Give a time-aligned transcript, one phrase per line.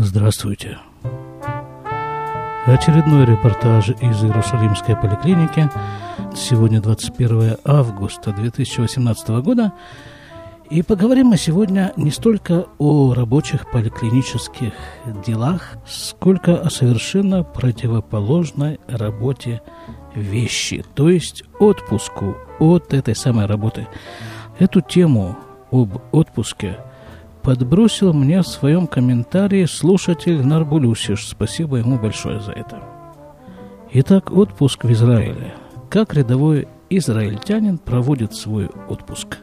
[0.00, 0.78] Здравствуйте.
[2.66, 5.68] Очередной репортаж из Иерусалимской поликлиники.
[6.36, 9.72] Сегодня 21 августа 2018 года.
[10.70, 14.72] И поговорим мы сегодня не столько о рабочих поликлинических
[15.26, 19.62] делах, сколько о совершенно противоположной работе
[20.14, 23.88] вещи, то есть отпуску от этой самой работы.
[24.60, 25.36] Эту тему
[25.72, 26.78] об отпуске
[27.48, 31.26] подбросил мне в своем комментарии слушатель Нарбулюсиш.
[31.26, 32.82] Спасибо ему большое за это.
[33.90, 35.54] Итак, отпуск в Израиле.
[35.88, 39.38] Как рядовой израильтянин проводит свой отпуск?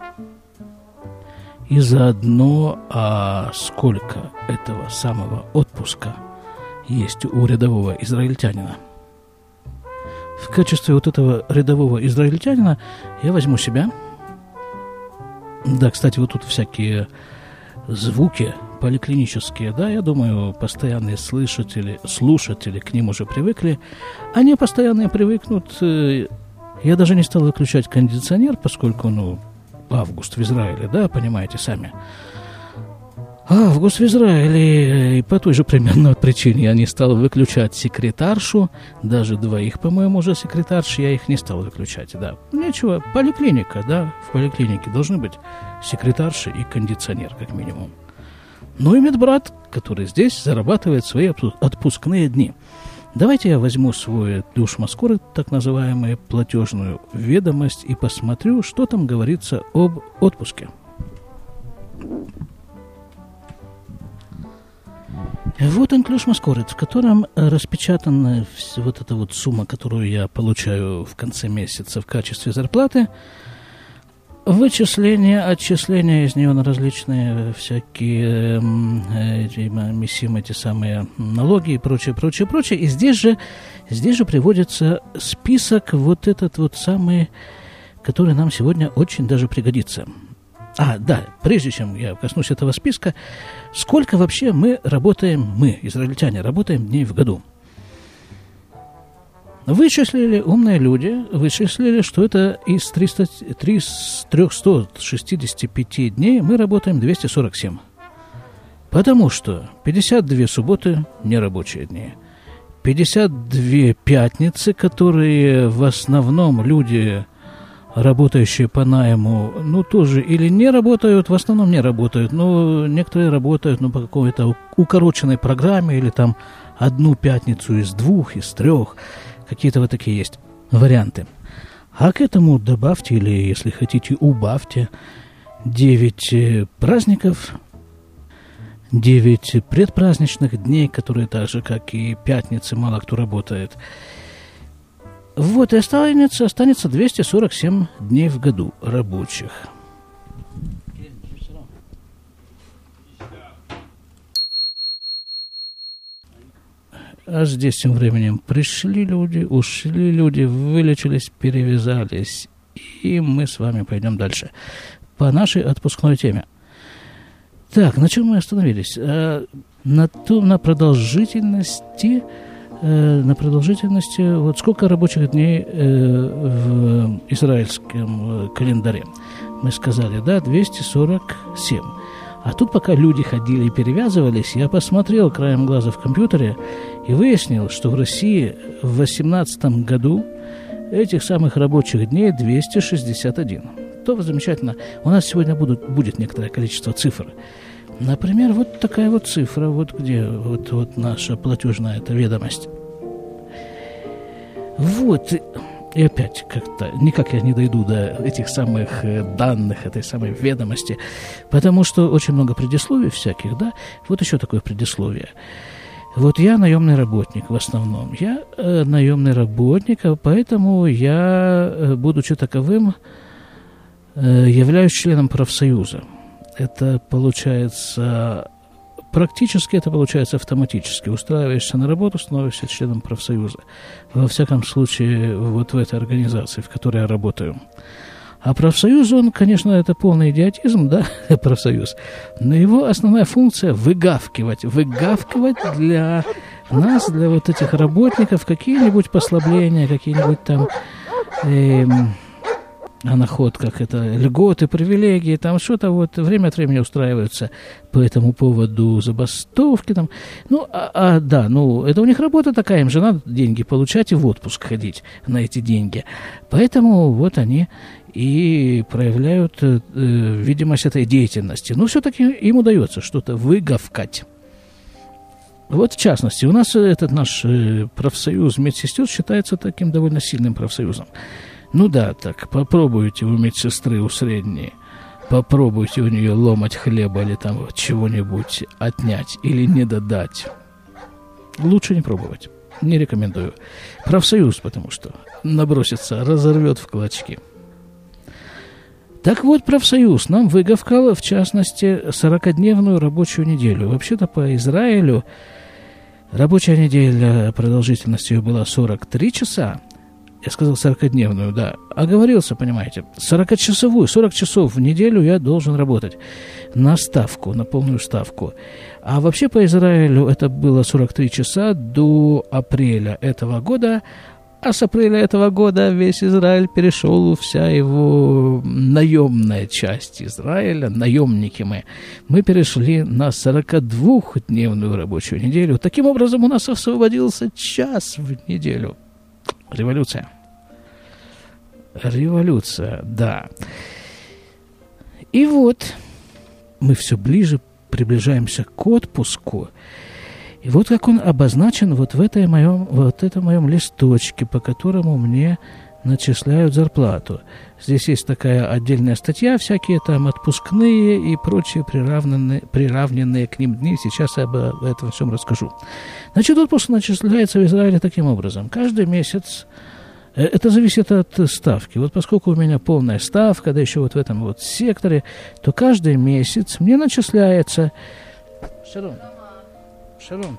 [1.68, 6.16] И заодно, а сколько этого самого отпуска
[6.88, 8.76] есть у рядового израильтянина?
[10.44, 12.78] В качестве вот этого рядового израильтянина
[13.24, 13.90] я возьму себя.
[15.66, 17.08] Да, кстати, вот тут всякие
[17.88, 23.80] звуки поликлинические, да, я думаю, постоянные слышатели, слушатели к ним уже привыкли.
[24.34, 25.78] Они постоянно привыкнут.
[25.82, 26.28] Э,
[26.84, 29.40] я даже не стал выключать кондиционер, поскольку, ну,
[29.90, 31.94] август в Израиле, да, понимаете сами.
[33.48, 38.72] Август в Израиле, и по той же примерно причине я не стал выключать секретаршу,
[39.04, 42.38] даже двоих, по-моему, уже секретарш, я их не стал выключать, да.
[42.52, 45.34] Нечего, поликлиника, да, в поликлинике должны быть
[45.86, 47.92] секретарши и кондиционер, как минимум.
[48.78, 52.54] Ну и медбрат, который здесь зарабатывает свои отпускные дни.
[53.14, 59.62] Давайте я возьму свой душ Маскоры, так называемую платежную ведомость, и посмотрю, что там говорится
[59.74, 60.68] об отпуске.
[65.58, 71.16] Вот он ключ Маскорец, в котором распечатана вот эта вот сумма, которую я получаю в
[71.16, 73.08] конце месяца в качестве зарплаты.
[74.46, 82.14] Вычисления, отчисления из нее на различные всякие э, эти, миссим, эти самые налоги и прочее,
[82.14, 82.78] прочее, прочее.
[82.78, 83.40] И здесь же,
[83.90, 87.32] здесь же приводится список вот этот вот самый,
[88.04, 90.06] который нам сегодня очень даже пригодится.
[90.78, 93.16] А, да, прежде чем я коснусь этого списка,
[93.74, 97.42] сколько вообще мы работаем, мы, израильтяне, работаем дней в году?
[99.66, 103.26] Вычислили умные люди, вычислили, что это из 300,
[104.30, 107.78] 365 дней мы работаем 247.
[108.92, 112.14] Потому что 52 субботы– нерабочие дни.
[112.84, 117.26] 52 пятницы, которые в основном люди
[117.96, 123.82] работающие по найму, ну, тоже или не работают, в основном не работают, но некоторые работают,
[123.82, 126.36] ну, по какой-то укороченной программе, или там
[126.78, 128.96] одну пятницу из двух, из трех,
[129.48, 130.40] какие-то вот такие есть
[130.72, 131.28] варианты.
[131.98, 134.90] А к этому добавьте, или, если хотите, убавьте
[135.64, 137.56] 9 э, праздников,
[138.92, 143.78] 9 предпраздничных дней, которые так же, как и пятницы, мало кто работает–
[145.36, 149.52] вот и останется, останется 247 дней в году рабочих.
[157.28, 162.50] А здесь тем временем пришли люди, ушли люди, вылечились, перевязались.
[163.02, 164.52] И мы с вами пойдем дальше
[165.18, 166.46] по нашей отпускной теме.
[167.72, 168.98] Так, на чем мы остановились?
[168.98, 169.46] А,
[169.84, 172.24] на, том, на продолжительности
[172.82, 179.04] Э, на продолжительности, вот сколько рабочих дней э, в израильском э, календаре?
[179.64, 181.82] Мы сказали, да, 247.
[182.46, 186.56] А тут пока люди ходили и перевязывались, я посмотрел краем глаза в компьютере
[187.08, 190.24] и выяснил, что в России в 2018 году
[190.92, 193.64] этих самых рабочих дней 261.
[194.06, 194.76] То замечательно.
[195.04, 197.34] У нас сегодня будут, будет некоторое количество цифр.
[198.00, 202.70] Например, вот такая вот цифра, вот где вот, вот наша платежная эта ведомость.
[204.78, 205.34] Вот,
[205.96, 210.98] и опять как-то никак я не дойду до этих самых э, данных, этой самой ведомости,
[211.50, 213.74] потому что очень много предисловий всяких, да.
[214.08, 215.30] Вот еще такое предисловие.
[216.16, 218.16] Вот я наемный работник в основном.
[218.20, 222.96] Я э, наемный работник, а поэтому я, э, будучи таковым,
[224.16, 226.04] э, являюсь членом профсоюза
[226.58, 228.50] это получается
[229.16, 231.08] практически это получается автоматически.
[231.08, 233.60] Устраиваешься на работу, становишься членом профсоюза.
[234.14, 237.56] Во всяком случае, вот в этой организации, в которой я работаю.
[238.42, 241.06] А профсоюз, он, конечно, это полный идиотизм, да,
[241.38, 241.96] профсоюз,
[242.42, 244.66] но его основная функция– выгавкивать.
[244.66, 246.26] Выгавкивать для
[246.70, 250.68] нас, для вот этих работников, какие-нибудь послабления, какие-нибудь там...
[251.44, 252.16] Эм,
[253.08, 257.52] о находках, это льготы, привилегии, там что-то вот время от времени устраиваются
[257.92, 260.10] по этому поводу забастовки там.
[260.50, 264.12] Ну, а, а да, ну, это у них работа такая, им же надо деньги получать
[264.12, 266.06] и в отпуск ходить на эти деньги.
[266.50, 267.68] Поэтому вот они
[268.14, 271.74] и проявляют э, видимость этой деятельности.
[271.74, 274.24] Но все-таки им удается что-то выговкать.
[275.68, 281.08] Вот в частности, у нас этот наш э, профсоюз медсестер считается таким довольно сильным профсоюзом.
[281.76, 284.72] Ну да, так, попробуйте у медсестры у средней,
[285.30, 290.48] попробуйте у нее ломать хлеба или там чего-нибудь отнять или не додать.
[291.60, 292.50] Лучше не пробовать.
[292.82, 293.56] Не рекомендую.
[294.06, 295.12] Профсоюз, потому что
[295.44, 297.40] набросится, разорвет в клочки.
[299.22, 303.90] Так вот, профсоюз нам выговкал, в частности, 40-дневную рабочую неделю.
[303.90, 305.26] Вообще-то по Израилю
[306.32, 309.82] рабочая неделя продолжительностью была 43 часа.
[310.46, 311.76] Я сказал 40-дневную, да.
[311.96, 313.04] Оговорился, понимаете.
[313.18, 316.18] 40-часовую, 40 часов в неделю я должен работать
[316.76, 318.54] на ставку, на полную ставку.
[319.02, 324.04] А вообще по Израилю это было 43 часа до апреля этого года,
[324.62, 331.86] а с апреля этого года весь Израиль перешел, вся его наемная часть Израиля, наемники мы,
[332.28, 335.78] мы перешли на 42-дневную рабочую неделю.
[335.80, 338.96] Таким образом, у нас освободился час в неделю.
[339.76, 340.30] Революция.
[341.94, 343.48] Революция, да.
[345.32, 345.94] И вот
[346.80, 349.70] мы все ближе приближаемся к отпуску–
[350.66, 355.16] и вот как он обозначен вот в, этой моем, вот этом моем листочке, по которому
[355.16, 355.60] мне
[356.06, 357.42] начисляют зарплату.
[357.82, 363.98] Здесь есть такая отдельная статья, всякие там отпускные и прочие приравненные, приравненные к ним дни.
[364.02, 365.72] Сейчас я об этом всем расскажу.
[366.34, 368.70] Значит, отпуск начисляется в Израиле таким образом.
[368.70, 369.68] Каждый месяц
[370.36, 371.98] э, это зависит от ставки.
[371.98, 375.24] Вот поскольку у меня полная ставка, да еще вот в этом вот секторе,
[375.62, 377.92] то каждый месяц мне начисляется...
[378.92, 379.16] Шарон,
[380.20, 380.58] Шалом.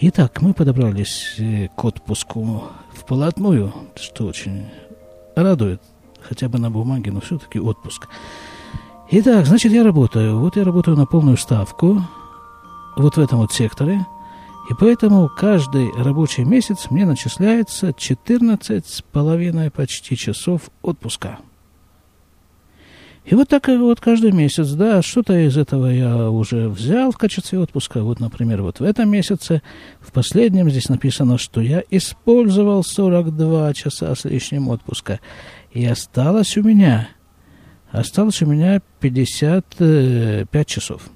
[0.00, 4.66] Итак, мы подобрались э, к отпуску в полотную, что очень
[5.36, 5.80] радует,
[6.20, 8.08] хотя бы на бумаге, но все-таки отпуск.
[9.12, 10.40] Итак, значит, я работаю.
[10.40, 12.02] Вот я работаю на полную ставку,
[12.96, 14.04] вот в этом вот секторе,
[14.68, 21.38] и поэтому каждый рабочий месяц мне начисляется 14 с половиной почти часов отпуска.
[23.24, 27.58] И вот так вот каждый месяц, да, что-то из этого я уже взял в качестве
[27.58, 28.02] отпуска.
[28.02, 29.62] Вот, например, вот в этом месяце,
[30.00, 35.20] в последнем здесь написано, что я использовал 42 часа с лишним отпуска.
[35.72, 37.08] И осталось у меня,
[37.90, 41.08] осталось у меня 55 часов.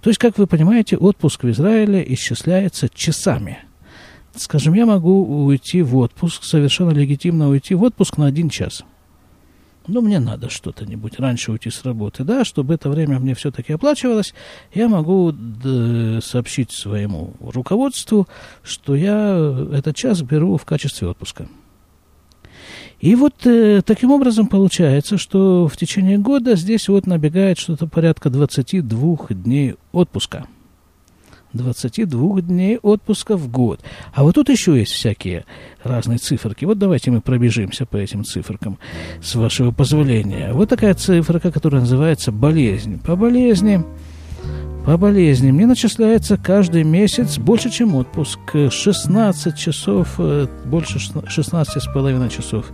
[0.00, 3.58] То есть, как вы понимаете, отпуск в Израиле исчисляется часами.
[4.34, 8.84] Скажем, я могу уйти в отпуск, совершенно легитимно уйти в отпуск на один час–
[9.86, 14.34] ну, мне надо что-то-нибудь раньше уйти с работы, да, чтобы это время мне все-таки оплачивалось,
[14.72, 15.32] я могу
[16.20, 18.26] сообщить своему руководству,
[18.62, 21.48] что я этот час беру в качестве отпуска.
[23.00, 28.30] И вот э, таким образом получается, что в течение года здесь вот набегает что-то порядка
[28.30, 30.46] 22 дней отпуска–
[31.52, 33.80] 22 дней отпуска в год.
[34.14, 35.44] А вот тут еще есть всякие
[35.82, 36.64] разные циферки.
[36.64, 38.78] Вот давайте мы пробежимся по этим циферкам,
[39.22, 40.52] с вашего позволения.
[40.52, 43.00] Вот такая циферка, которая называется болезнь.
[43.00, 43.84] По болезни,
[44.84, 48.40] по болезни мне начисляется каждый месяц больше, чем отпуск.
[48.70, 52.66] 16 часов, э, больше 16 с половиной часов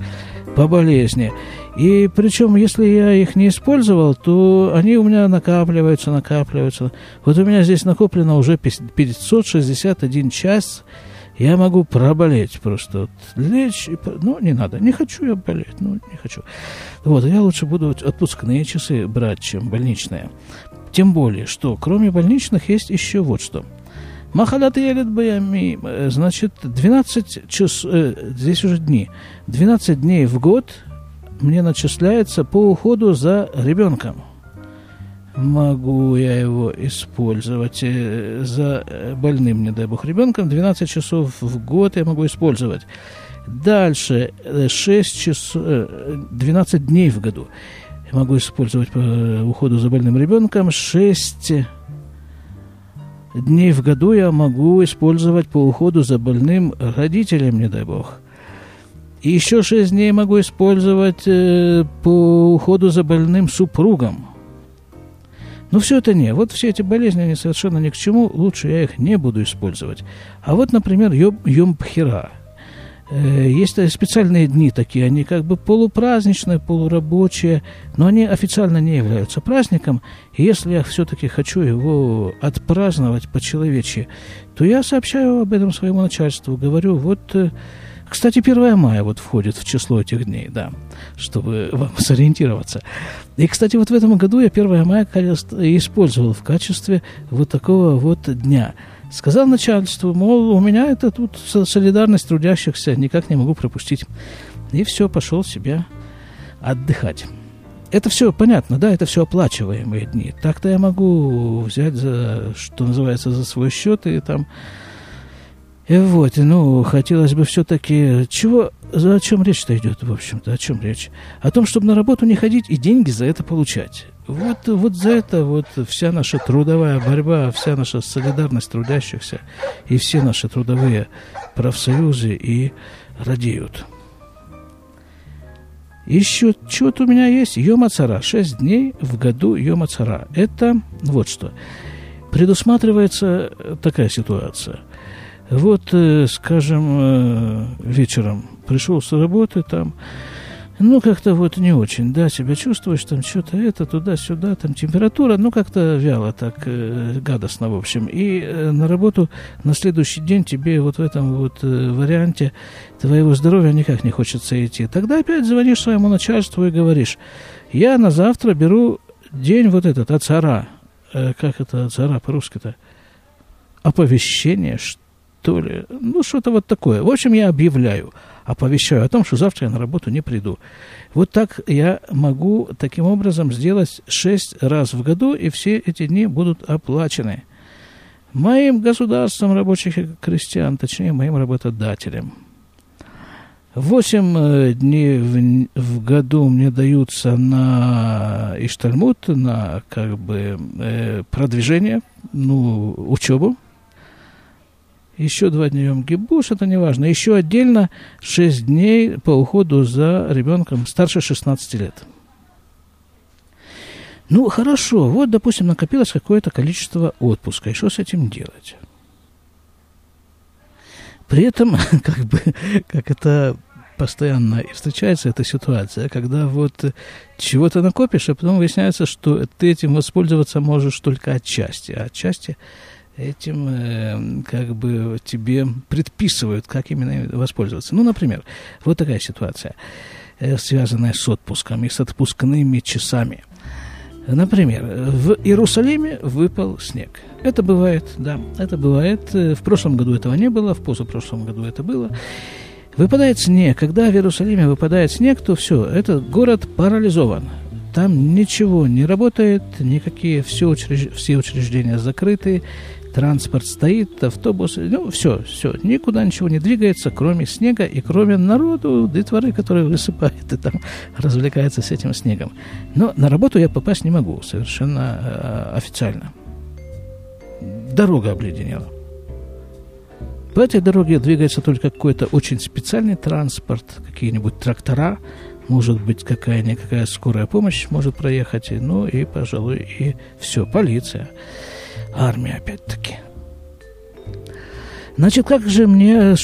[0.58, 1.32] по болезни.
[1.76, 6.90] И причем, если я их не использовал, то они у меня накапливаются, накапливаются.
[7.24, 10.84] Вот у меня здесь накоплено уже 561 час.
[11.38, 13.02] Я могу проболеть просто.
[13.02, 14.80] Вот, лечь, и, ну, не надо.
[14.80, 16.42] Не хочу я болеть, ну, не хочу.
[17.04, 20.28] Вот, я лучше буду отпускные часы брать, чем больничные.
[20.90, 23.64] Тем более, что кроме больничных есть еще вот что–
[24.35, 29.08] Махалат елет баями, э, значит, 12 часов, э, здесь уже дни,
[29.47, 30.70] 12 дней в год
[31.40, 34.23] мне начисляется по уходу за ребенком.
[35.35, 40.49] Могу я его использовать э, за больным, не дай бог, ребенком.
[40.49, 42.82] 12 часов в год я могу использовать.
[43.47, 44.32] Дальше
[44.68, 45.62] 6 часов,
[46.32, 47.49] 12 дней в году
[48.12, 50.70] я могу использовать по уходу за больным ребенком.
[50.70, 51.52] 6
[53.35, 58.20] дней в году я могу использовать по уходу за больным родителем, не дай бог.
[59.23, 64.26] И еще шесть дней могу использовать э, по уходу за больным супругом.
[65.70, 66.32] Но все это не.
[66.32, 68.30] Вот все эти болезни, они совершенно ни к чему.
[68.32, 70.04] Лучше я их не буду использовать.
[70.42, 72.30] А вот, например, Йом, Йом Пхера.
[73.10, 77.62] Э, есть специальные дни такие, они как бы полупраздничные, полурабочие,
[77.96, 80.02] но они официально не являются праздником.
[80.34, 84.08] И если я все-таки хочу его отпраздновать по-человечьи,
[84.54, 87.50] то я сообщаю об этом своему начальству, говорю, вот, э,
[88.06, 90.70] кстати, 1 мая вот входит в число этих дней, да,
[91.16, 92.82] чтобы вам сориентироваться.
[93.38, 98.20] И, кстати, вот в этом году я 1 мая использовал в качестве вот такого вот
[98.26, 98.74] дня–
[99.10, 104.04] Сказал начальству, мол, у меня это тут солидарность трудящихся, никак не могу пропустить.
[104.72, 105.86] И все, пошел себе
[106.60, 107.26] отдыхать.
[107.90, 110.34] Это все понятно, да, это все оплачиваемые дни.
[110.42, 114.46] Так-то я могу взять за, что называется, за свой счет и там...
[115.86, 118.26] И вот, ну, хотелось бы все-таки...
[118.28, 121.08] Чего, о чем речь-то идет, в общем-то, о чем речь?
[121.40, 124.04] О том, чтобы на работу не ходить и деньги за это получать.
[124.28, 129.40] Вот, вот за это вот вся наша трудовая борьба, вся наша солидарность трудящихся
[129.88, 131.08] и все наши трудовые
[131.54, 132.73] профсоюзы и
[133.18, 133.87] радеют.
[136.04, 137.56] Еще что-то у меня есть.
[137.56, 138.20] Йома-цара.
[138.20, 140.28] Шесть дней в году Йома-цара.
[140.35, 141.52] Это вот что.
[142.30, 144.80] Предусматривается такая ситуация.
[145.49, 149.94] Вот, э, скажем, э, вечером пришел с работы, там
[150.78, 155.50] ну, как-то вот не очень, да, себя чувствуешь, там что-то это, туда-сюда, там температура, ну,
[155.50, 158.06] как-то вяло так, э, гадостно, в общем.
[158.06, 159.28] И э, на работу
[159.64, 162.52] на следующий день тебе вот в этом вот э, варианте
[163.00, 164.87] твоего здоровья никак не хочется идти.
[164.87, 167.18] Тогда опять звонишь своему начальству и говоришь,
[167.73, 169.00] я на завтра беру
[169.32, 170.68] день вот этот, ацара.
[171.12, 172.76] Э, как это ацара по-русски-то?
[173.82, 175.00] Оповещение, что
[175.47, 175.85] ли?
[175.88, 177.02] Ну, что-то вот такое.
[177.02, 178.12] В общем, я объявляю–
[178.49, 180.59] оповещаю о том, что завтра я на работу не приду.
[181.12, 186.26] Вот так я могу таким образом сделать шесть раз в году, и все эти дни
[186.26, 187.42] будут оплачены
[188.33, 192.33] моим государством рабочих и крестьян, точнее, моим работодателем.
[193.75, 202.00] Восемь э, дней в, в году мне даются на Иштальмут, на как бы э, продвижение,
[202.33, 203.57] ну, учебу,
[205.18, 207.04] еще два дня Йом Гибуш, это не важно.
[207.04, 212.04] Еще отдельно шесть дней по уходу за ребенком старше 16 лет.
[214.30, 218.76] Ну, хорошо, вот, допустим, накопилось какое-то количество отпуска, и что с этим делать?
[221.28, 222.40] При этом, как бы,
[222.87, 223.56] как это
[223.96, 226.94] постоянно встречается эта ситуация, когда вот
[227.37, 232.56] чего-то накопишь, а потом выясняется, что ты этим воспользоваться можешь только отчасти, а отчасти
[233.18, 237.94] этим э, как бы тебе предписывают, как именно воспользоваться.
[237.94, 238.44] Ну, например,
[238.84, 239.75] вот такая ситуация,
[240.38, 243.44] э, связанная с отпуском и с отпускными часами.
[244.26, 247.20] Например, в Иерусалиме выпал снег.
[247.42, 249.32] Это бывает, да, это бывает.
[249.32, 252.10] В прошлом году этого не было, в позапрошлом году это было.
[252.98, 253.78] Выпадает снег.
[253.78, 257.44] Когда в Иерусалиме выпадает снег, то все, этот город парализован.
[257.94, 261.08] Там ничего не работает, никакие все, учреж...
[261.14, 262.62] все учреждения закрыты,
[263.18, 269.10] транспорт стоит, автобусы, ну, все, все, никуда ничего не двигается, кроме снега и кроме народу,
[269.12, 270.75] детворы, которые высыпают и там
[271.16, 272.52] развлекаются с этим снегом.
[272.94, 276.32] Но на работу я попасть не могу совершенно э, официально.
[277.92, 278.87] Дорога обледенела.
[280.54, 285.18] По этой дороге двигается только какой-то очень специальный транспорт, какие-нибудь трактора,
[285.66, 291.28] может быть, какая-никакая скорая помощь может проехать, ну и, пожалуй, и все, полиция
[292.18, 293.18] армия опять-таки.
[295.18, 296.37] Значит, как же мне,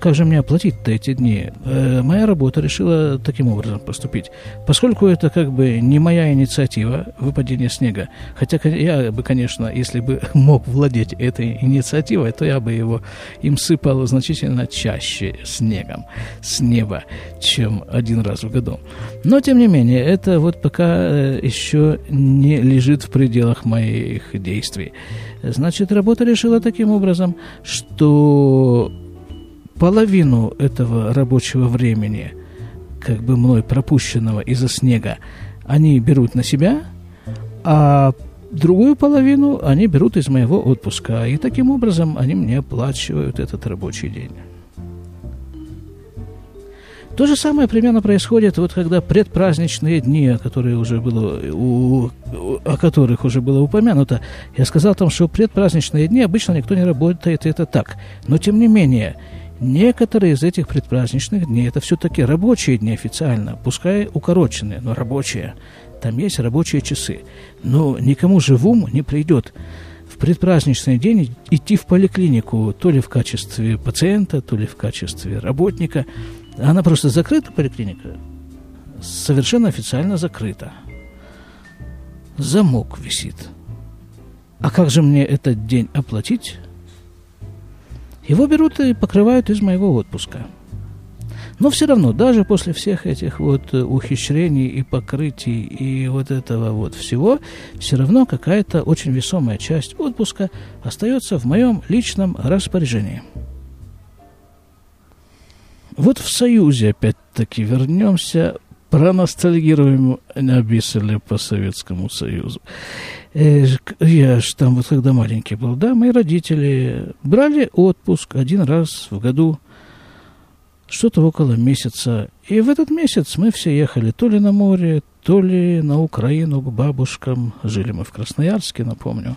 [0.00, 1.50] как же мне оплатить-то эти дни?
[1.66, 4.30] Э, моя работа решила таким образом поступить.
[4.66, 10.22] Поскольку это как бы не моя инициатива, выпадение снега, хотя я бы, конечно, если бы
[10.34, 13.02] мог владеть этой инициативой, то я бы его
[13.42, 16.06] им сыпал значительно чаще снегом
[16.40, 17.04] с неба,
[17.38, 18.80] чем один раз в году.
[19.24, 24.94] Но, тем не менее, это вот пока э, еще не лежит в пределах моих действий.
[25.42, 28.92] Значит, работа решила таким образом, что
[29.78, 32.32] половину этого рабочего времени,
[33.00, 35.18] как бы мной пропущенного из-за снега,
[35.64, 36.84] они берут на себя,
[37.64, 38.12] а
[38.52, 41.26] другую половину они берут из моего отпуска.
[41.26, 44.30] И таким образом они мне оплачивают этот рабочий день.
[47.16, 52.10] То же самое примерно происходит, вот когда предпраздничные дни, которые уже было, у,
[52.64, 54.22] о которых уже было упомянуто,
[54.56, 57.96] я сказал там, что предпраздничные дни обычно никто не работает, это так.
[58.28, 59.16] Но тем не менее,
[59.60, 65.54] некоторые из этих предпраздничных дней это все-таки рабочие дни официально, пускай укороченные, но рабочие.
[66.00, 67.20] Там есть рабочие часы.
[67.62, 69.52] Но никому живому не придет
[70.12, 75.38] в предпраздничный день идти в поликлинику то ли в качестве пациента, то ли в качестве
[75.38, 76.06] работника.
[76.58, 78.16] Она просто закрыта, поликлиника,
[79.00, 80.72] совершенно официально закрыта.
[82.36, 83.48] Замок висит.
[84.60, 86.58] А как же мне этот день оплатить?
[88.26, 90.46] Его берут и покрывают из моего отпуска–
[91.62, 96.72] но все равно, даже после всех этих вот э, ухищрений и покрытий и вот этого
[96.72, 97.38] вот всего,
[97.78, 100.50] все равно какая-то очень весомая часть отпуска
[100.82, 103.22] остается в моем личном распоряжении.
[105.96, 108.56] Вот в Союзе, опять-таки, вернемся,
[108.90, 112.60] проностальгируем, обисали по Советскому Союзу.
[113.34, 113.66] Э,
[114.00, 119.18] я ж там вот когда маленький был, да, мои родители брали отпуск один раз в
[119.18, 119.58] году–
[120.92, 122.28] что-то около месяца.
[122.46, 126.60] И в этот месяц мы все ехали то ли на море, то ли на Украину
[126.60, 127.54] к бабушкам.
[127.62, 129.36] Жили мы в Красноярске, напомню.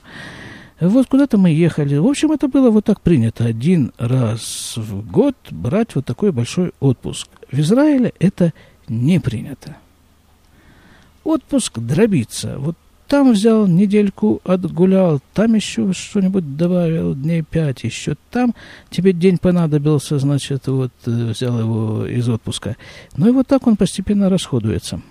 [0.79, 1.97] Вот куда-то мы ехали.
[1.97, 3.45] В общем, это было вот так принято.
[3.45, 7.29] Один раз в год брать вот такой большой отпуск.
[7.51, 8.53] В Израиле это
[8.87, 9.77] не принято.
[11.23, 12.57] Отпуск дробится.
[12.59, 12.75] Вот
[13.07, 18.55] там взял недельку, отгулял, там еще что-нибудь добавил, дней пять, еще там
[18.89, 22.75] тебе день понадобился, значит, вот э, взял его из отпуска.
[23.15, 25.01] Ну и вот так он постепенно расходуется.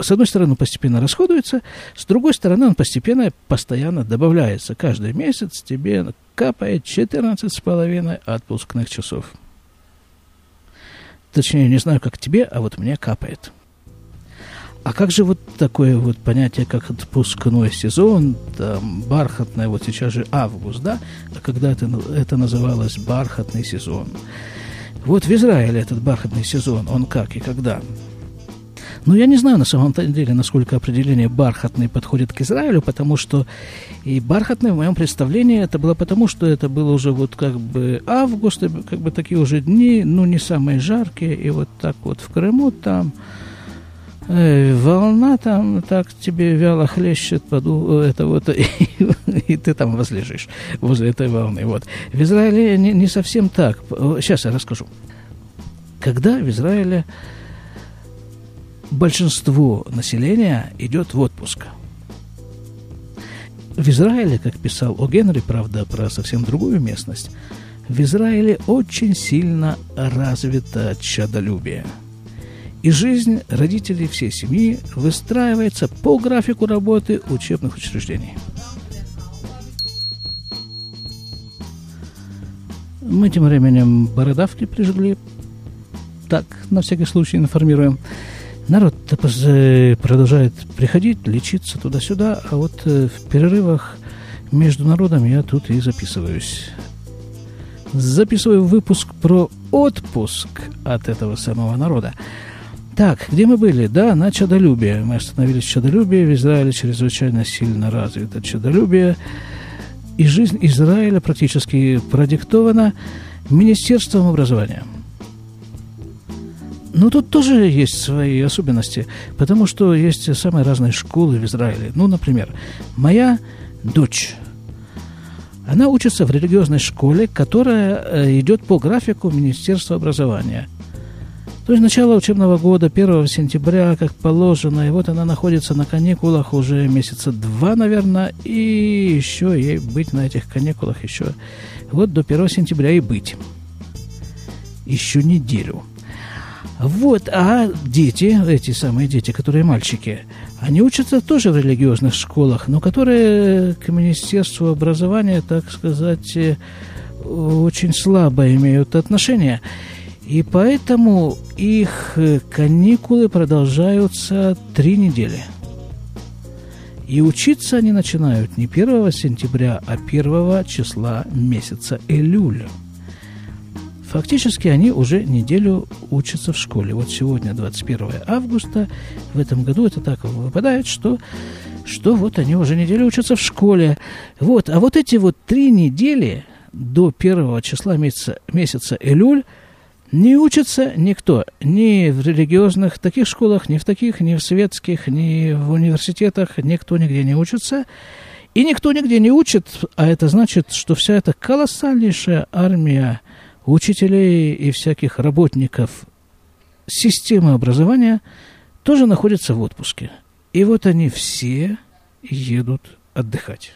[0.00, 1.62] С одной стороны, он постепенно расходуется,
[1.94, 4.74] с другой стороны, он постепенно, постоянно добавляется.
[4.74, 9.32] Каждый месяц тебе капает 14,5 отпускных часов.
[11.32, 13.52] Точнее, не знаю, как тебе, а вот мне капает–
[14.82, 20.26] а как же вот такое вот понятие, как отпускной сезон, там, бархатное, вот сейчас же
[20.32, 20.98] август, да,
[21.36, 24.08] а когда это, это называлось бархатный сезон.
[25.04, 27.80] Вот в Израиле этот бархатный сезон, он как и когда?
[29.06, 33.46] Ну, я не знаю на самом деле, насколько определение бархатный подходит к Израилю, потому что
[34.04, 38.02] и бархатный в моем представлении это было потому, что это было уже вот как бы
[38.06, 42.30] август, как бы такие уже дни, ну, не самые жаркие, и вот так вот в
[42.30, 43.12] Крыму там
[44.28, 48.66] э, волна там так тебе вяло хлещет, поду, это вот, и,
[49.48, 50.48] и ты там возлежишь
[50.80, 51.64] возле этой волны.
[51.64, 51.84] Вот.
[52.12, 53.82] В Израиле не, не совсем так.
[53.88, 54.86] Сейчас я расскажу.
[56.00, 57.04] Когда в Израиле
[58.90, 61.66] большинство населения идет в отпуск.
[63.76, 65.06] В Израиле, как писал О.
[65.06, 67.30] Генри, правда, про совсем другую местность,
[67.88, 71.84] в Израиле очень сильно развито чадолюбие–
[72.82, 78.34] и жизнь родителей всей семьи выстраивается по графику работы учебных учреждений.
[83.02, 85.18] Мы тем временем бородавки прижгли.
[86.28, 87.98] Так, на всякий случай информируем.
[88.70, 88.94] Народ
[90.00, 93.96] продолжает приходить, лечиться туда-сюда, а вот э, в перерывах
[94.52, 96.70] между народом я тут и записываюсь.
[97.92, 100.48] Записываю выпуск про отпуск
[100.84, 102.12] от этого самого народа.
[102.94, 103.88] Так, где мы были?
[103.88, 105.02] Да, на чадолюбие.
[105.02, 106.24] Мы остановились в чадолюбии.
[106.24, 109.16] В Израиле чрезвычайно сильно развито чадолюбие.
[110.16, 112.92] И жизнь Израиля практически продиктована
[113.50, 114.84] Министерством образования.
[116.92, 119.06] Но тут тоже есть свои особенности,
[119.38, 121.92] потому что есть самые разные школы в Израиле.
[121.94, 122.48] Ну, например,
[122.96, 123.38] моя
[123.84, 124.34] дочь,
[125.66, 130.68] она учится в религиозной школе, которая э, идет по графику Министерства образования–
[131.70, 136.52] то есть начало учебного года, 1 сентября, как положено, и вот она находится на каникулах
[136.52, 141.26] уже месяца два, наверное, и еще ей быть на этих каникулах еще
[141.92, 143.36] вот до 1 сентября и быть.
[144.84, 145.84] Еще неделю.
[146.78, 150.20] Вот, а дети, эти самые дети, которые мальчики,
[150.60, 156.56] они учатся тоже в религиозных школах, но которые к Министерству образования, так сказать, э,
[157.24, 159.60] очень слабо имеют отношение.
[160.26, 165.42] И поэтому их э, каникулы продолжаются три недели.
[167.08, 172.68] И учиться они начинают не 1 сентября, а 1 числа месяца Элюля.
[174.10, 176.94] Фактически они уже неделю учатся в школе.
[176.94, 178.88] Вот сегодня 21 августа,
[179.34, 181.18] в этом году это так выпадает, что,
[181.84, 183.98] что вот они уже неделю учатся в школе.
[184.40, 189.44] Вот, а вот эти вот три недели до первого числа месяца, месяца Элюль–
[190.12, 195.52] не учится никто, ни в религиозных таких школах, ни в таких, ни в светских, ни
[195.52, 197.84] в университетах, никто нигде не учится.
[198.52, 203.20] И никто нигде не учит, а это значит, что вся эта колоссальнейшая армия
[203.66, 206.06] учителей и всяких работников
[206.86, 208.20] системы образования
[208.82, 210.10] тоже находятся в отпуске.
[210.52, 211.78] И вот они все
[212.22, 213.74] едут отдыхать.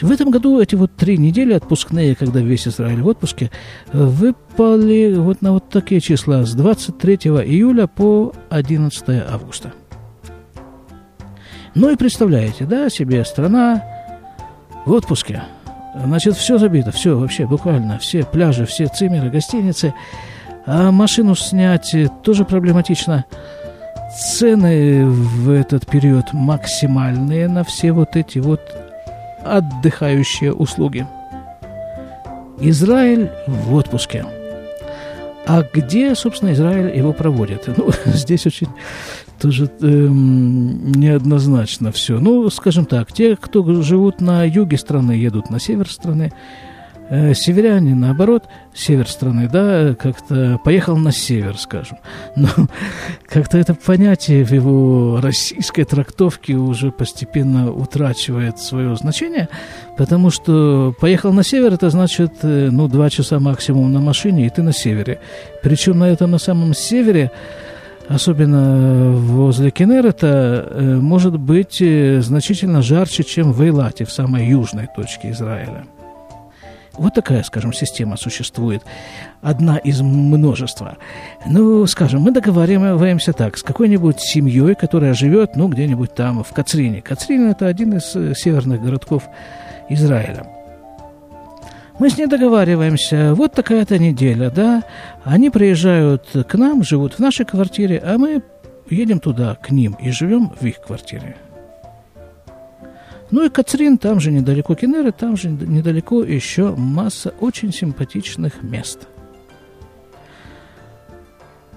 [0.00, 3.50] В этом году эти вот три недели отпускные, когда весь Израиль в отпуске,
[3.92, 9.74] выпали вот на вот такие числа с 23 июля по 11 августа.
[11.74, 13.82] Ну и представляете, да, себе страна
[14.84, 15.42] в отпуске.
[15.94, 19.94] Значит, все забито, все вообще, буквально, все пляжи, все цимеры, гостиницы.
[20.66, 23.24] А машину снять тоже проблематично.
[24.18, 28.60] Цены в этот период максимальные на все вот эти вот
[29.44, 31.06] отдыхающие услуги.
[32.60, 34.26] Израиль в отпуске.
[35.52, 37.68] А где, собственно, Израиль его проводит?
[37.76, 38.68] Ну, здесь очень
[39.40, 42.20] тоже эм, неоднозначно все.
[42.20, 46.32] Ну, скажем так, те, кто живут на юге страны, едут на север страны,
[47.10, 51.98] северяне, наоборот, север страны, да, как-то поехал на север, скажем.
[52.36, 52.48] Но
[53.28, 59.48] как-то это понятие в его российской трактовке уже постепенно утрачивает свое значение,
[59.98, 64.50] потому что поехал на север, это значит, э, ну, два часа максимум на машине, и
[64.50, 65.20] ты на севере.
[65.62, 67.32] Причем на этом на самом севере
[68.08, 74.88] особенно возле Кенерета, э, может быть э, значительно жарче, чем в Эйлате, в самой южной
[74.94, 75.84] точке Израиля.
[77.00, 78.82] Вот такая, скажем, система существует.
[79.40, 80.98] Одна из множества.
[81.46, 87.00] Ну, скажем, мы договариваемся так, с какой-нибудь семьей, которая живет, ну, где-нибудь там, в Кацрине.
[87.00, 89.22] Кацрин– это один из э, северных городков
[89.88, 90.46] Израиля.
[91.98, 94.82] Мы с ней договариваемся, вот такая-то неделя, да,
[95.24, 98.42] они приезжают к нам, живут в нашей квартире, а мы
[98.90, 101.36] едем туда, к ним, и живем в их квартире.
[103.30, 109.06] Ну и Кацрин, там же недалеко Кенеры, там же недалеко еще масса очень симпатичных мест.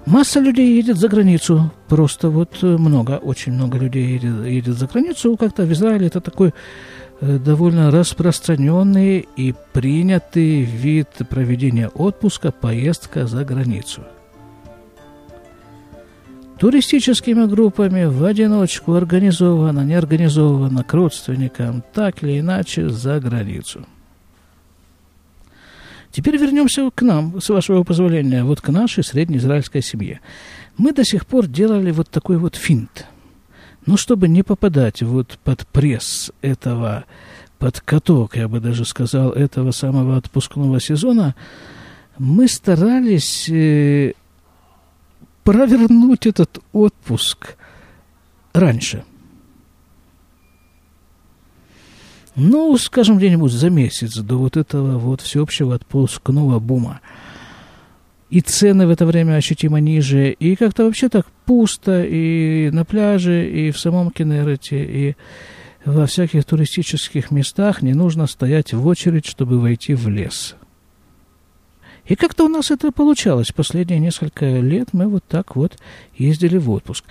[0.06, 5.36] Масса людей едет за границу, просто вот много, очень много людей едет, едет за границу.
[5.36, 6.52] Как-то в Израиле это такой
[7.20, 14.02] э, довольно распространенный и принятый вид проведения отпуска, поездка за границу–
[16.64, 23.84] туристическими группами, в одиночку, организованно, неорганизованно, к родственникам, так или иначе, за границу.
[26.10, 30.20] Теперь вернемся к нам, с вашего позволения, вот к нашей среднеизраильской семье.
[30.78, 33.08] Мы до сих пор делали вот такой вот финт.
[33.84, 37.04] Но чтобы не попадать вот под пресс этого,
[37.58, 41.34] под каток, я бы даже сказал, этого самого отпускного сезона,
[42.16, 43.50] мы старались
[45.44, 47.56] провернуть этот отпуск
[48.52, 49.04] раньше.
[52.34, 57.00] Ну, скажем, где-нибудь за месяц до вот этого вот всеобщего отпускного бума.
[58.28, 63.48] И цены в это время ощутимо ниже, и как-то вообще так пусто и на пляже,
[63.48, 65.16] и в самом Кенерете, и
[65.84, 70.56] во всяких туристических местах не нужно стоять в очередь, чтобы войти в лес.
[72.06, 73.52] И как-то у нас это получалось.
[73.52, 75.78] Последние несколько лет мы вот так вот
[76.16, 77.04] ездили в отпуск.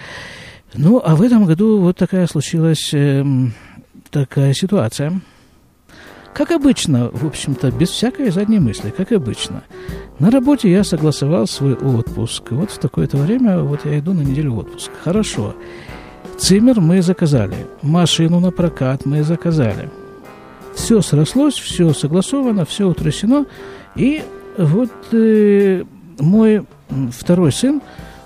[0.76, 3.24] Ну, а в этом году вот такая случилась э,
[4.10, 5.22] такая ситуация.
[6.34, 9.64] Как обычно, в общем-то, без всякой задней мысли, как обычно.
[10.18, 12.52] На работе я согласовал свой отпуск.
[12.52, 14.90] Вот в такое-то время вот я иду на неделю в отпуск.
[15.04, 15.56] Хорошо.
[16.40, 17.68] Цимер мы заказали.
[17.84, 19.92] Машину на прокат мы заказали.
[20.74, 23.46] Все срослось, все согласовано, все утрясено.
[23.96, 24.24] И
[24.58, 25.84] вот э,
[26.20, 26.66] мой
[27.12, 27.82] второй сын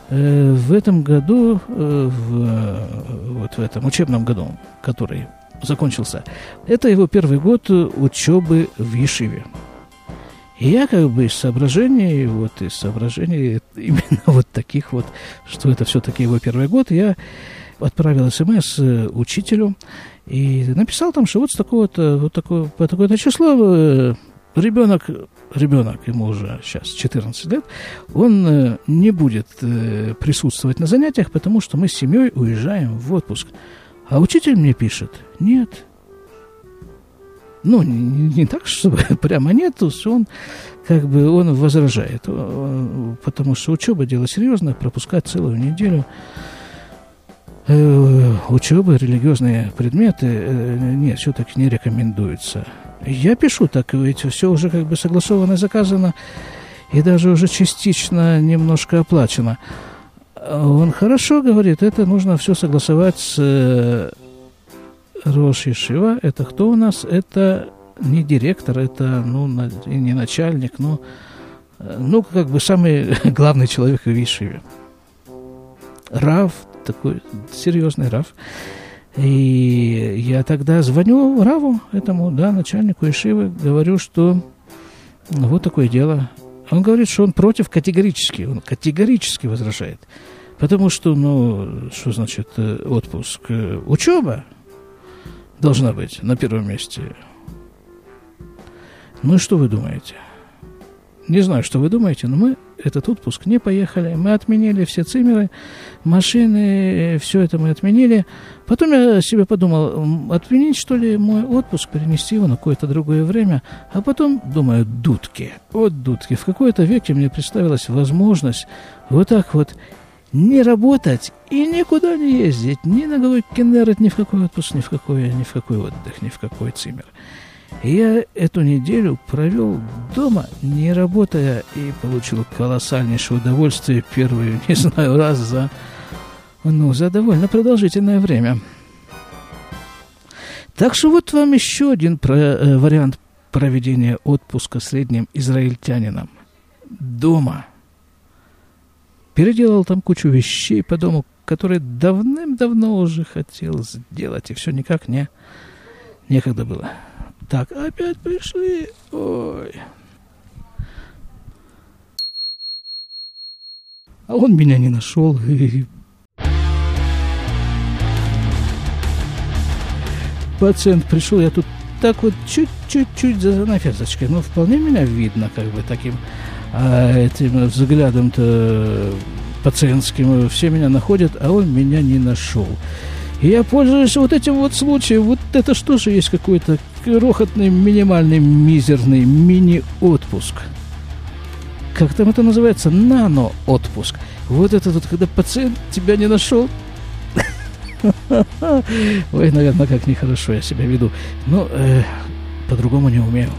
[0.09, 4.47] э, в этом году, э, в, вот в этом учебном году,
[4.81, 5.27] который
[5.63, 6.23] закончился,
[6.67, 9.45] это его первый год учебы в Ешиве.
[10.59, 15.05] И я как бы из соображений, вот из соображений именно вот таких вот,
[15.45, 17.15] что это все-таки его первый год, я
[17.79, 19.75] отправил смс учителю
[20.25, 24.15] и написал там, что вот с такого-то, вот такое, по такое-то число э,
[24.55, 25.09] ребенок
[25.53, 27.65] ребенок, ему уже сейчас 14 лет,
[28.13, 33.13] он э, не будет э, присутствовать на занятиях, потому что мы с семьей уезжаем в
[33.13, 33.47] отпуск.
[34.09, 35.85] А учитель мне пишет, нет.
[37.63, 40.27] Ну, не, не так, чтобы прямо нет, то есть он
[40.87, 42.23] как бы он возражает,
[43.23, 46.05] потому что учеба дело серьезное, пропускать целую неделю
[47.67, 52.65] э, учебы, религиозные предметы, э, нет, все-таки не рекомендуется.
[53.05, 56.13] Я пишу так, ведь все уже как бы согласовано и заказано,
[56.91, 59.57] и даже уже частично немножко оплачено.
[60.49, 64.11] Он хорошо говорит, это нужно все согласовать с э,
[65.25, 66.19] Рош Шива.
[66.21, 67.03] Это кто у нас?
[67.03, 69.47] Это не директор, это ну,
[69.85, 71.01] не начальник, но
[71.79, 74.61] ну, как бы самый главный человек в Вишиве.
[76.09, 76.53] Рав,
[76.85, 78.27] такой серьезный Рав.
[79.17, 84.43] И я тогда звоню Раву, этому, да, начальнику Ишивы, говорю, что
[85.29, 86.29] вот такое дело.
[86.69, 90.07] Он говорит, что он против категорически, он категорически возражает.
[90.59, 93.41] Потому что, ну, что значит э, отпуск?
[93.49, 94.43] Э, учеба
[95.59, 97.15] должна быть на первом месте.
[99.23, 100.15] Ну и что вы думаете?
[101.27, 104.15] Не знаю, что вы думаете, но мы этот отпуск не поехали.
[104.15, 105.49] Мы отменили все цимеры,
[106.03, 108.25] машины, все это мы отменили.
[108.65, 113.63] Потом я себе подумал, отменить, что ли, мой отпуск, перенести его на какое-то другое время.
[113.91, 115.53] А потом, думаю, дудки.
[115.71, 116.35] Вот дудки.
[116.35, 118.67] В какой-то веке мне представилась возможность
[119.09, 119.75] вот так вот
[120.33, 124.81] не работать и никуда не ездить, ни на какой кинерет, ни в какой отпуск, ни
[124.81, 127.05] в какой, ни в какой отдых, ни в какой цимер.
[127.83, 129.79] Я эту неделю провел
[130.15, 135.69] дома, не работая, и получил колоссальнейшее удовольствие первый, не знаю, раз за,
[136.63, 138.59] ну, за довольно продолжительное время.
[140.75, 143.19] Так что вот вам еще один про, э, вариант
[143.51, 146.29] проведения отпуска средним израильтянином.
[146.89, 147.65] Дома.
[149.33, 155.29] Переделал там кучу вещей по дому, которые давным-давно уже хотел сделать, и все никак не
[156.29, 156.91] некогда было.
[157.49, 158.89] Так, опять пришли.
[159.11, 159.73] Ой.
[164.27, 165.39] А он меня не нашел.
[170.59, 171.65] Пациент пришел, я тут
[172.01, 176.15] так вот чуть-чуть за наферзочкой, но вполне меня видно, как бы таким
[176.73, 179.13] а этим взглядом-то
[179.63, 182.67] пациентским все меня находят, а он меня не нашел.
[183.41, 185.23] И я пользуюсь вот этим вот случаем.
[185.23, 186.77] Вот это что же есть какой-то
[187.07, 190.55] крохотный, минимальный, мизерный мини-отпуск.
[191.93, 192.89] Как там это называется?
[192.89, 194.15] Нано-отпуск.
[194.49, 196.69] Вот это вот, когда пациент тебя не нашел.
[199.31, 201.09] Ой, наверное, как нехорошо я себя веду.
[201.45, 202.03] Но э,
[202.69, 203.51] по-другому не умею.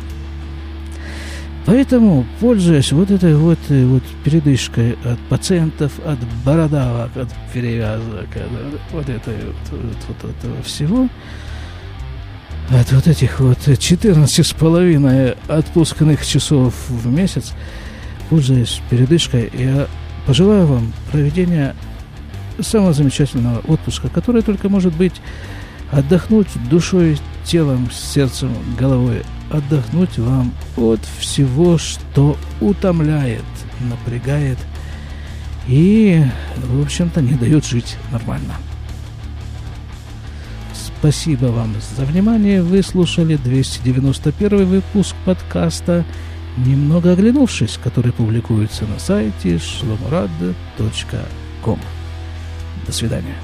[1.65, 8.93] Поэтому, пользуясь вот этой вот, э, вот передышкой от пациентов, от бородавок, от перевязок, от
[8.93, 11.09] вот этой вот, вот, вот этого всего,
[12.71, 17.53] от вот этих вот 14 с половиной отпускных часов в месяц,
[18.29, 19.87] пользуясь передышкой, я
[20.27, 21.75] пожелаю вам проведения
[22.61, 25.15] самого замечательного отпуска, который только может быть
[25.91, 33.45] отдохнуть душой, телом, сердцем, головой, отдохнуть вам от всего, что утомляет,
[33.81, 34.59] напрягает
[35.67, 36.23] и,
[36.57, 38.55] в общем-то, не дает жить нормально.
[40.99, 42.61] Спасибо вам за внимание.
[42.61, 46.05] Вы слушали 291 выпуск подкаста
[46.57, 51.79] «Немного оглянувшись», который публикуется на сайте shlomurad.com.
[52.85, 53.37] До свидания.